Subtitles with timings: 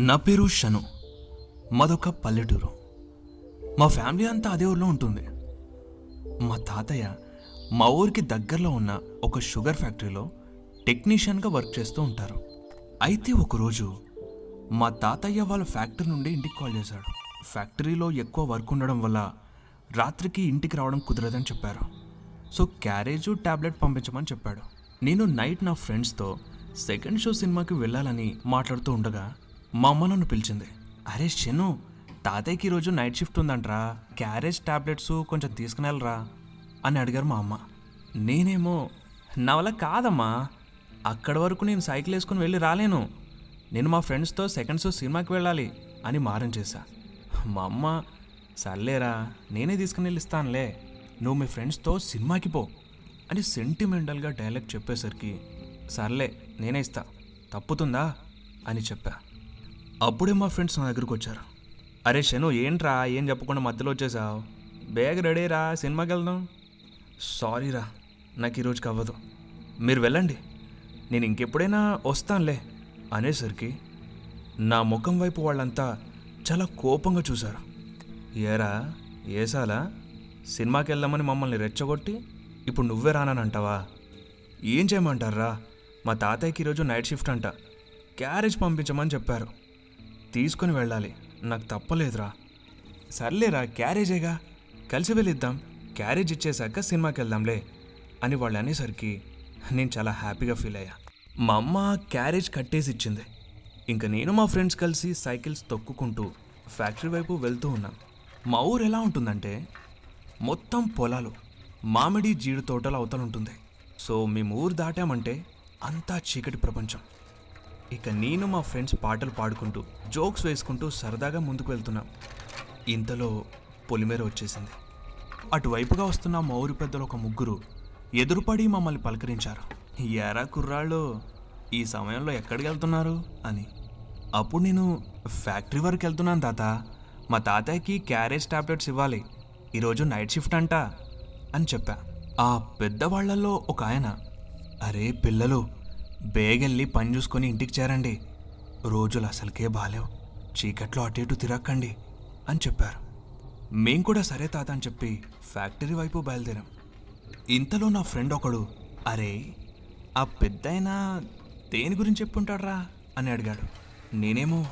[0.00, 0.82] నా పేరు షను
[1.72, 2.68] మాదొక పల్లెటూరు.
[3.78, 5.28] మా ఫ్యామిలీ అంతా అదే ఊర్లో ఉంటుంది.
[6.44, 7.14] మా తాతయ్య
[7.72, 10.30] మా ఊరికి దగ్గరలో ఉన్న ఒక షుగర్ ఫ్యాక్టరీలో
[10.86, 12.44] టెక్నీషియన్గా వర్క్ చేస్తూ ఉంటారు.
[13.02, 13.96] అయితే ఒకరోజు
[14.72, 17.12] మా తాతయ్య వాళ్ళ ఫ్యాక్టరీ నుండి ఇంటికి కాల్ చేశాడు.
[17.44, 19.32] ఫ్యాక్టరీలో ఎక్కువ వర్క్ ఉండడం వల్ల
[19.96, 21.80] రాత్రికి ఇంటికి రావడం కుదరదని చెప్పారు.
[22.52, 24.60] సో క్యారేజు ట్యాబ్లెట్ పంపించమని చెప్పాడు.
[25.04, 26.38] నేను నైట్ నా ఫ్రెండ్స్తో
[26.76, 29.34] సెకండ్ షో సినిమాకి వెళ్ళాలని మాట్లాడుతూ ఉండగా
[29.74, 30.64] మా అమ్మ నన్ను పిలిచింది.
[31.08, 31.78] అరే శను
[32.24, 33.98] తాతయ్యకి ఈరోజు నైట్ షిఫ్ట్ ఉందంట్రా.
[34.16, 35.88] క్యారేజ్ టాబ్లెట్స్ కొంచెం తీసుకుని
[36.86, 37.58] అని అడిగారు మా అమ్మ.
[38.16, 38.90] నేనేమో
[39.38, 40.46] నా వల్ల కాదమ్మా.
[41.06, 43.08] అక్కడి వరకు నేను సైకిల్ వేసుకుని వెళ్ళి రాలేను.
[43.72, 45.72] నేను మా ఫ్రెండ్స్తో సెకండ్స్ సినిమాకి వెళ్ళాలి
[46.06, 46.82] అని మారం చేశా.
[47.46, 48.02] మా అమ్మ
[48.58, 50.82] సర్లేరా నేనే తీసుకుని వెళ్ళిస్తానులే.
[51.22, 52.68] నువ్వు మీ ఫ్రెండ్స్తో సినిమాకి పో
[53.30, 55.40] అని సెంటిమెంటల్గా డైలాగ్ చెప్పేసరికి
[55.90, 57.04] సర్లే నేనే ఇస్తా.
[57.52, 58.14] తప్పుతుందా
[58.68, 59.12] అని చెప్పా.
[60.02, 61.38] అప్పుడే మా ఫ్రెండ్స్ నా దగ్గరకు వచ్చారు.
[62.06, 63.04] అరే శను ఏంట్రా?
[63.04, 64.42] ఏం చెప్పకుండా మధ్యలో వచ్చేసావు?
[64.92, 66.48] బేగ రెడీ రా సినిమాకి వెళ్దాం?
[67.20, 67.88] సారీరా
[68.38, 69.14] నాకు ఈరోజుకి అవ్వదు.
[69.80, 70.36] మీరు వెళ్ళండి.
[71.12, 72.60] నేను ఇంకెప్పుడైనా వస్తానులే
[73.12, 73.78] అనేసరికి
[74.58, 75.98] నా ముఖం వైపు వాళ్ళంతా
[76.52, 77.58] చాలా కోపంగా చూశారు.
[78.38, 78.94] ఏరా
[79.26, 79.92] ఏసాలా
[80.48, 82.24] సినిమాకి వెళ్దామని మమ్మల్ని రెచ్చగొట్టి
[82.66, 83.86] ఇప్పుడు నువ్వే రానంటావా
[84.64, 85.60] ఏం చేయమంటారా?
[86.06, 87.46] మా తాతయ్యకి ఈరోజు నైట్ షిఫ్ట్ అంట.
[88.18, 89.59] క్యారేజ్ పంపించమని చెప్పారు.
[90.34, 91.14] తీసుకుని వెళ్ళాలి.
[91.42, 92.32] నాకు తప్పలేదురా.
[93.10, 94.38] సర్లేరా క్యారేజేగా?
[94.92, 95.60] కలిసి వెళ్ళిద్దాం.
[95.96, 97.62] క్యారేజ్ ఇచ్చేశాక సినిమాకి వెళ్దాంలే
[98.24, 99.22] అని వాళ్ళు అనేసరికి
[99.72, 100.92] నేను చాలా హ్యాపీగా ఫీల్ అయ్యా.
[101.38, 103.20] మా అమ్మ క్యారేజ్ కట్టేసి ఇచ్చింది
[103.88, 106.30] ఇంకా నేను మా ఫ్రెండ్స్ కలిసి సైకిల్స్ తొక్కుకుంటూ
[106.68, 107.92] ఫ్యాక్టరీ వైపు వెళ్తూ ఉన్నాం.
[108.46, 109.68] మా ఊరు ఎలా ఉంటుందంటే
[110.40, 111.32] మొత్తం పొలాలు
[111.84, 113.50] మామిడి జీడి తోటలు అవతలుంటుంది.
[113.98, 115.46] సో మేము ఊరు దాటామంటే
[115.84, 116.98] అంతా చీకటి ప్రపంచం.
[117.92, 122.06] ఇక నేను మా ఫ్రెండ్స్ పాటలు పాడుకుంటూ జోక్స్ వేసుకుంటూ సరదాగా ముందుకు వెళ్తున్నాం.
[122.88, 123.44] ఇంతలో
[123.90, 124.70] పొలిమేర వచ్చేసింది.
[125.52, 127.60] అటువైపుగా వస్తున్న మా ఊరి పెద్దలు ఒక ముగ్గురు
[128.14, 129.80] ఎదురుపడి మమ్మల్ని పలకరించారు.
[130.02, 131.20] ఎరా కుర్రాళ్ళు
[131.74, 133.24] ఈ సమయంలో ఎక్కడికి వెళ్తున్నారు?
[133.46, 133.66] అని.
[134.34, 136.82] అప్పుడు నేను ఫ్యాక్టరీ వరకు వెళ్తున్నాను తాత.
[137.30, 139.24] మా తాతయ్యకి క్యారేజ్ టాబ్లెట్స్ ఇవ్వాలి.
[139.74, 140.74] ఈరోజు నైట్ షిఫ్ట్ అంట
[141.54, 141.96] అని చెప్పా.
[142.40, 144.16] ఆ పెద్దవాళ్ళలో ఒక ఆయన
[144.82, 145.79] అరే పిల్లలు
[146.22, 148.20] బేగెళ్ళి పని చూసుకొని ఇంటికి చేరండి.
[148.86, 150.20] రోజులు అసలుకే బాలేవు.
[150.50, 151.96] చీకట్లో అటు ఇటు తిరక్కండి
[152.48, 153.10] అని చెప్పారు.
[153.74, 155.22] మేం కూడా సరే తాత అని చెప్పి
[155.52, 156.66] ఫ్యాక్టరీ వైపు బయలుదేరాం.
[157.48, 158.68] ఇంతలో నా ఫ్రెండ్ ఒకడు
[159.06, 159.54] అరే
[160.18, 161.20] ఆ పెద్దాయన
[161.72, 162.86] దేని గురించి చెప్పుంటాడ్రా?
[163.18, 163.66] అని అడిగాడు.
[164.16, 164.66] నేనేమో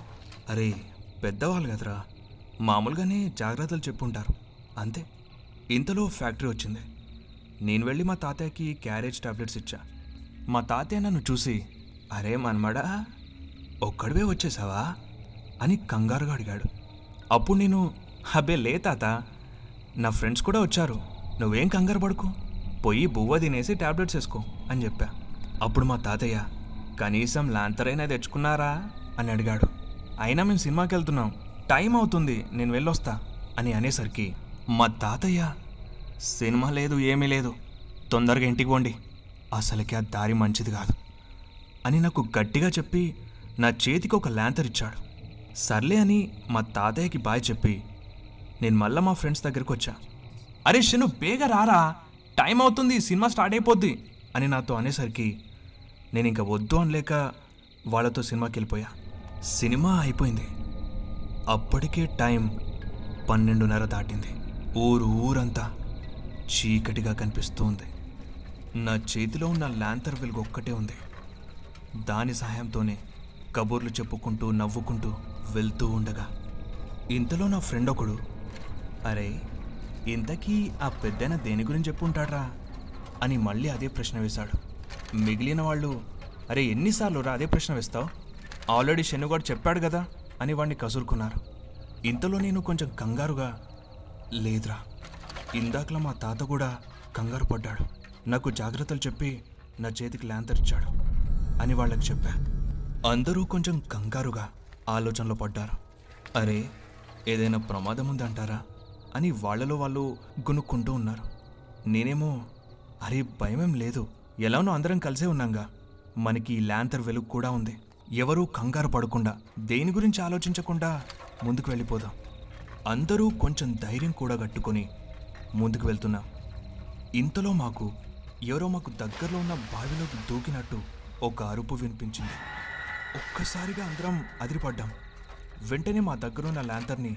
[0.48, 0.74] అరే
[1.22, 2.04] పెద్దవాళ్ళు కదరా.
[2.60, 4.34] మామూలుగానే జాగ్రత్తలు చెప్పుంటారు.
[4.78, 5.06] అంతే.
[5.70, 6.78] ఇంతలో ఫ్యాక్టరీ వచ్చింది.
[7.62, 9.78] నేను వెళ్ళి మా తాతయ్యకి క్యారేజ్ టాబ్లెట్స్ ఇచ్చా.
[10.48, 11.66] మా తాతయ్య నన్ను చూసి
[12.12, 13.04] అరే మన్మడా
[13.82, 14.94] ఒక్కడివే వచ్చేసావా?
[15.62, 16.64] అని కంగారుగా అడిగాడు.
[17.32, 17.90] అప్పుడు నేను
[18.34, 19.22] అబ్బే లే తాత
[19.96, 21.00] నా ఫ్రెండ్స్ కూడా వచ్చారు.
[21.40, 22.32] నువ్వేం కంగారు పడుకు.
[22.84, 25.08] పోయి బువ్వ తినేసి టాబ్లెట్స్ వేసుకో అని చెప్పా.
[25.62, 26.44] అప్పుడు మా తాతయ్య
[27.00, 28.90] కనీసం లాంతరైనా తెచ్చుకున్నారా?
[29.18, 29.66] అని అడిగాడు.
[30.20, 31.34] అయినా మేము సినిమాకి వెళ్తున్నాం
[31.70, 33.20] టైం అవుతుంది నేను వెళ్ళొస్తా
[33.58, 34.34] అని అనేసరికి
[34.68, 35.52] మా తాతయ్య
[36.20, 37.54] సినిమా లేదు ఏమీ లేదు.
[38.12, 38.94] తొందరగా ఇంటికి పోండి.
[39.54, 40.94] అసలుకి ఆ దారి మంచిది కాదు.
[41.86, 43.14] అని నాకు గట్టిగా చెప్పి
[43.58, 45.08] నా చేతికి ఒక ల్యాంతర్ ఇచ్చాడు.
[45.56, 47.82] సర్లే అని మా తాతయ్యకి బాయ్ చెప్పి
[48.62, 49.94] నేను మళ్ళా మా ఫ్రెండ్స్ దగ్గరికి వచ్చా.
[50.66, 51.94] అరే షను బేగ రారా?
[52.38, 55.40] టైం అవుతుంది సినిమా స్టార్ట్ అయిపోద్ది అని నాతో అనేసరికి
[56.14, 57.32] నేను ఇంకా వద్దు అనలేక
[57.86, 58.86] వాళ్ళతో సినిమాకి వెళ్ళిపోయా.
[59.42, 60.46] సినిమా అయిపోయింది.
[61.48, 62.58] అప్పటికే టైం
[63.30, 64.26] పన్నెండున్నర దాటింది.
[64.78, 65.74] ఊరు ఊరంతా
[66.46, 67.82] చీకటిగా కనిపిస్తూ ఉంది.
[68.84, 70.92] నా చేతిలో ఉన్న ల్యాంతర్ వెలుగు ఒక్కటే ఉంది.
[72.04, 72.98] దాని సహాయంతోనే
[73.56, 75.14] కబుర్లు చెప్పుకుంటూ నవ్వుకుంటూ
[75.52, 76.26] వెళ్తూ ఉండగా
[77.10, 78.18] ఇంతలో నా ఫ్రెండ్ ఒకడు
[79.06, 79.42] అరే
[80.06, 82.50] ఇంతకీ ఆ పెద్దన దేని గురించి చెప్పుంటాడ్రా?
[83.22, 84.58] అని మళ్ళీ అదే ప్రశ్న వేశాడు.
[85.16, 86.00] మిగిలిన వాళ్ళు
[86.50, 88.08] అరే ఎన్నిసార్లు రా అదే ప్రశ్న వేస్తావు?
[88.72, 90.06] ఆల్రెడీ శనుగాడు చెప్పాడు కదా?
[90.40, 91.40] అని వాడిని కసురుకున్నారు.
[92.06, 93.62] ఇంతలో నేను కొంచెం కంగారుగా
[94.32, 94.78] లేదురా
[95.54, 96.76] ఇందాకలా మా తాత కూడా
[97.16, 97.97] కంగారు పడ్డాడు.
[98.28, 99.42] నాకు జాగ్రత్తలు చెప్పి
[99.80, 100.86] నా చేతికి ల్యాంతర్ ఇచ్చాడు
[101.62, 102.30] అని వాళ్ళకి చెప్పా.
[103.10, 104.48] అందరూ కొంచెం కంగారుగా
[104.88, 105.76] ఆలోచనలో పడ్డారు.
[106.38, 106.70] అరే
[107.28, 108.60] ఏదైనా ప్రమాదం ఉందంటారా
[109.16, 111.24] అని వాళ్ళలో వాళ్ళు గునుక్కుంటూ ఉన్నారు.
[111.88, 112.40] నేనేమో
[113.02, 114.08] అరే భయమేం లేదు.
[114.40, 115.66] ఎలానో అందరం కలిసే ఉన్నాంగా.
[116.18, 117.78] మనకి ఈ ల్యాంతర్ వెలుగు కూడా ఉంది.
[118.12, 121.02] ఎవరూ కంగారు పడకుండా దేని గురించి ఆలోచించకుండా
[121.44, 122.10] ముందుకు వెళ్ళిపోదాం.
[122.88, 124.88] అందరూ కొంచెం ధైర్యం కూడా కట్టుకొని
[125.54, 126.24] ముందుకు వెళ్తున్నాం.
[127.14, 127.92] ఇంతలో మాకు
[128.42, 130.82] ఎవరో మాకు దగ్గరలో ఉన్న బావిలోకి దూకినట్టు
[131.22, 132.32] ఒక అరుపు వినిపించింది.
[133.14, 134.92] ఒక్కసారిగా అందరం అదిరిపడ్డాం.
[135.62, 137.16] వెంటనే మా దగ్గరున్న ల్యాంతర్ని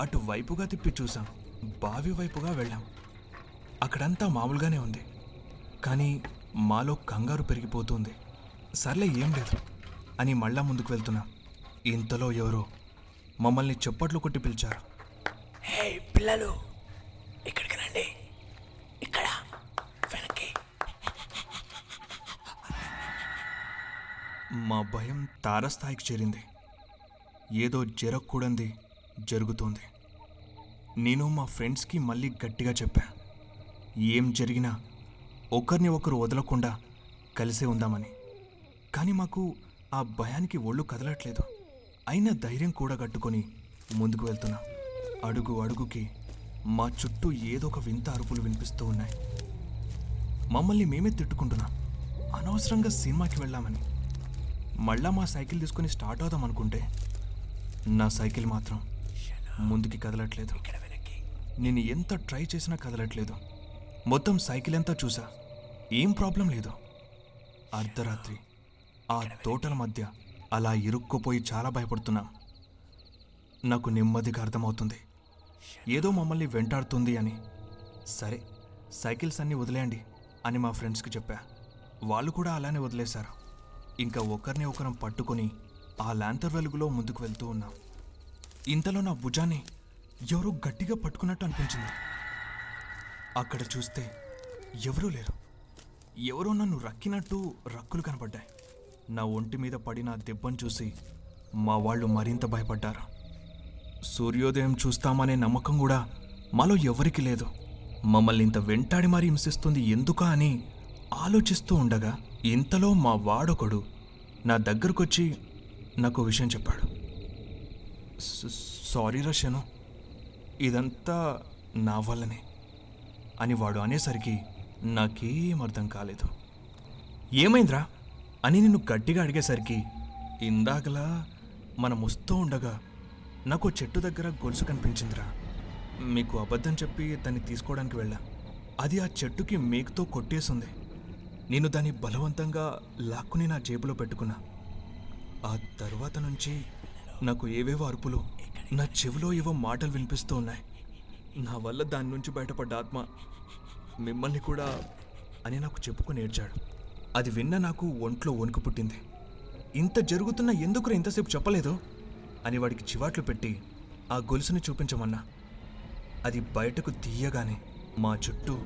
[0.00, 1.26] అటు వైపుగా తిప్పి చూసాం.
[1.82, 2.84] బావి వైపుగా వెళ్ళాం.
[3.82, 5.06] అక్కడంతా మామూలుగానే ఉంది.
[5.84, 6.22] కానీ
[6.54, 8.14] మాలో కంగారు పెరిగిపోతుంది.
[8.74, 9.56] సర్లే ఏం లేదు
[10.20, 11.30] అని మళ్ళా ముందుకు వెళ్తున్నాం.
[11.86, 12.66] ఇంతలో ఎవరో
[13.40, 14.80] మమ్మల్ని చెప్పట్లు కొట్టి పిలిచారు.
[15.62, 16.56] హే పిల్లలు
[17.46, 18.16] ఇక్కడికి రండి
[19.02, 19.24] ఇక్కడ
[20.14, 20.54] వెనక్కి
[24.52, 26.36] మా భయం తారస్థాయికి చేరింది.
[27.52, 28.74] ఏదో జరగకూడంది
[29.18, 29.78] జరుగుతోంది.
[31.00, 33.02] నేను మా ఫ్రెండ్స్కి మళ్ళీ గట్టిగా చెప్పా.
[33.98, 34.80] ఏం జరిగినా
[35.52, 36.78] ఒకరిని ఒకరు వదలకుండా
[37.38, 38.04] కలిసే ఉందామని.
[38.94, 39.54] కానీ మాకు
[39.94, 41.42] ఆ భయానికి ఒళ్ళు కదలట్లేదు.
[42.08, 43.44] అయినా ధైర్యం కూడా కట్టుకొని
[43.94, 44.58] ముందుకు వెళ్తున్నా.
[45.24, 46.10] అడుగు అడుగుకి
[46.66, 49.12] మా చుట్టూ ఏదో ఒక వింత అరుపులు వినిపిస్తూ ఉన్నాయి.
[50.52, 51.70] మమ్మల్ని మేమే తిట్టుకుంటున్నాం.
[52.34, 53.97] అనవసరంగా సినిమాకి వెళ్ళామని.
[54.78, 56.88] మళ్ళా మా సైకిల్ తీసుకుని స్టార్ట్ అవుదాం అనుకుంటే
[57.86, 58.88] నా సైకిల్ మాత్రం
[59.60, 60.54] ముందుకి కదలట్లేదు.
[61.58, 63.34] నేను ఎంత ట్రై చేసినా కదలట్లేదు.
[64.06, 65.28] మొత్తం సైకిల్ అంతా చూసా.
[65.92, 66.70] ఏం ప్రాబ్లం లేదు.
[67.74, 68.36] అర్ధరాత్రి.
[69.10, 70.06] ఆ తోటల మధ్య
[70.52, 72.28] అలా ఇరుక్కుపోయి చాలా భయపడుతున్నాం.
[73.64, 74.94] నాకు నెమ్మదిగా అర్థమవుతుంది.
[75.88, 77.38] ఏదో మమ్మల్ని వెంటాడుతుంది అని.
[78.06, 78.42] సరే
[78.92, 80.00] సైకిల్స్ అన్నీ వదిలేయండి
[80.46, 81.38] అని మా ఫ్రెండ్స్కి చెప్పా.
[82.04, 83.37] వాళ్ళు కూడా అలానే వదిలేశారు.
[84.00, 85.50] ఇంకా ఒకరిని ఒకరం పట్టుకొని
[86.02, 87.70] ఆ ల్యాంతర్ వెలుగులో ముందుకు వెళ్తూ ఉన్నాం.
[88.68, 89.62] ఇంతలో నా భుజాన్ని
[90.32, 91.92] ఎవరో గట్టిగా పట్టుకున్నట్టు అనిపించింది.
[93.36, 94.10] అక్కడ చూస్తే
[94.86, 95.32] ఎవరూ లేరు.
[96.20, 98.44] ఎవరో నన్ను రక్కినట్టు రక్కులు కనపడ్డాయి.
[99.14, 100.92] నా ఒంటి మీద పడిన దెబ్బను చూసి
[101.54, 103.18] మా వాళ్ళు మరింత భయపడ్డారు.
[104.04, 106.08] సూర్యోదయం చూస్తామనే నమ్మకం కూడా
[106.54, 107.46] మాలో ఎవరికి లేదు.
[108.04, 110.68] మమ్మల్ని ఇంత వెంటాడి మరీ హింసిస్తుంది ఎందుకా అని
[111.14, 113.84] ఆలోచిస్తూ ఉండగా ఇంతలో మా వాడొకడు
[114.46, 115.36] నా దగ్గరకొచ్చి
[115.98, 116.86] నాకు విషయం చెప్పాడు.
[118.84, 119.62] సారీ రషను
[120.60, 121.40] ఇదంతా
[121.76, 122.38] నా వల్లనే
[123.40, 124.38] అని వాడు అనేసరికి
[124.82, 126.28] నాకేం అర్థం కాలేదు.
[127.34, 127.86] ఏమైందిరా?
[128.44, 129.82] అని నిన్ను గట్టిగా అడిగేసరికి
[130.42, 131.26] ఇందాకలా
[131.78, 132.80] మనం వస్తూ ఉండగా
[133.46, 135.32] నాకు చెట్టు దగ్గర గొలుసు కనిపించిందిరా.
[136.00, 138.16] మీకు అబద్ధం చెప్పి దాన్ని తీసుకోవడానికి వెళ్ళా.
[138.80, 140.66] అది ఆ చెట్టుకి మేకుతో కొట్టేసింది.
[141.50, 144.34] నేను దాన్ని బలవంతంగా లాక్కుని నా జేబులో పెట్టుకున్నా.
[145.46, 146.64] ఆ తర్వాత నుంచి
[147.22, 148.24] నాకు ఏవేవో అరుపులు
[148.72, 150.62] నా చెవిలో ఏవో మాటలు వినిపిస్తూ ఉన్నాయి.
[151.36, 153.06] నా వల్ల దాని నుంచి బయటపడ్డ ఆత్మ
[154.00, 154.80] మిమ్మల్ని కూడా
[155.46, 156.54] అని నాకు చెప్పుకొని ఏడ్చాడు
[157.16, 158.94] అది విన్న నాకు ఒంట్లో వణుకు పుట్టింది.
[159.74, 161.78] ఇంత జరుగుతున్నా ఎందుకు ఇంతసేపు చెప్పలేదు?
[162.46, 163.62] అని వాడికి చివాట్లు పెట్టి
[164.12, 165.24] ఆ గొలుసుని చూపించమన్నా.
[166.24, 167.62] అది బయటకు తీయగానే
[167.98, 168.58] మా చుట్టూ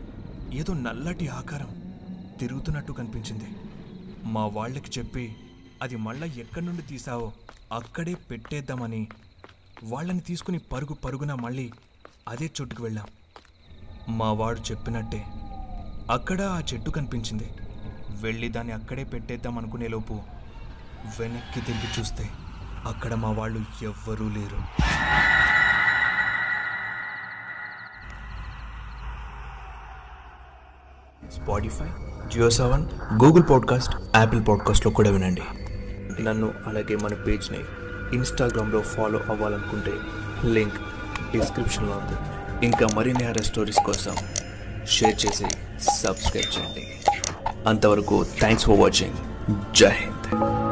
[0.53, 1.82] ఏదో నల్లటి ఆకారం
[2.43, 3.47] తిరుగుతున్నట్టు కనిపించింది.
[4.25, 5.37] మా వాళ్ళకి చెప్పి
[5.83, 7.33] అది మళ్ళా ఎక్కడి నుండి తీసావో
[7.73, 9.09] అక్కడే పెట్టేద్దామని.
[9.85, 11.67] వాళ్ళని తీసుకుని పరుగు పరుగున మళ్ళీ
[12.29, 13.07] అదే చెట్టుకు వెళ్ళాం.
[14.09, 15.25] మా వాడు చెప్పినట్టే
[16.11, 17.51] అక్కడ ఆ చెట్టు కనిపించింది.
[18.23, 20.15] వెళ్ళి దాన్ని అక్కడే పెట్టేద్దాం అనుకునేలోపు
[21.21, 22.29] వెనక్కి తిరిగి చూస్తే
[22.87, 24.61] అక్కడ మా వాళ్ళు ఎవ్వరూ లేరు.
[31.43, 31.87] Spotify
[32.33, 32.85] Jio Saavn
[33.25, 35.43] Google podcast Apple పాడ్కాస్ట్లో కూడా వినండి.
[36.23, 37.59] నన్ను అలాగే మన పేజ్ని
[38.13, 39.93] ఇన్స్టాగ్రామ్లో ఫాలో అవ్వాలనుకుంటే
[40.45, 40.75] లింక్
[41.37, 42.19] డిస్క్రిప్షన్లో ఉంది.
[42.67, 44.15] ఇంకా మరిన్ని హెరర్ స్టోరీస్ కోసం
[44.87, 45.47] షేర్ చేసి
[45.91, 47.01] సబ్స్క్రైబ్ చేయండి.
[47.67, 49.15] అంతవరకు థ్యాంక్స్ ఫర్ వాచింగ్.
[49.75, 50.72] జై హింద్.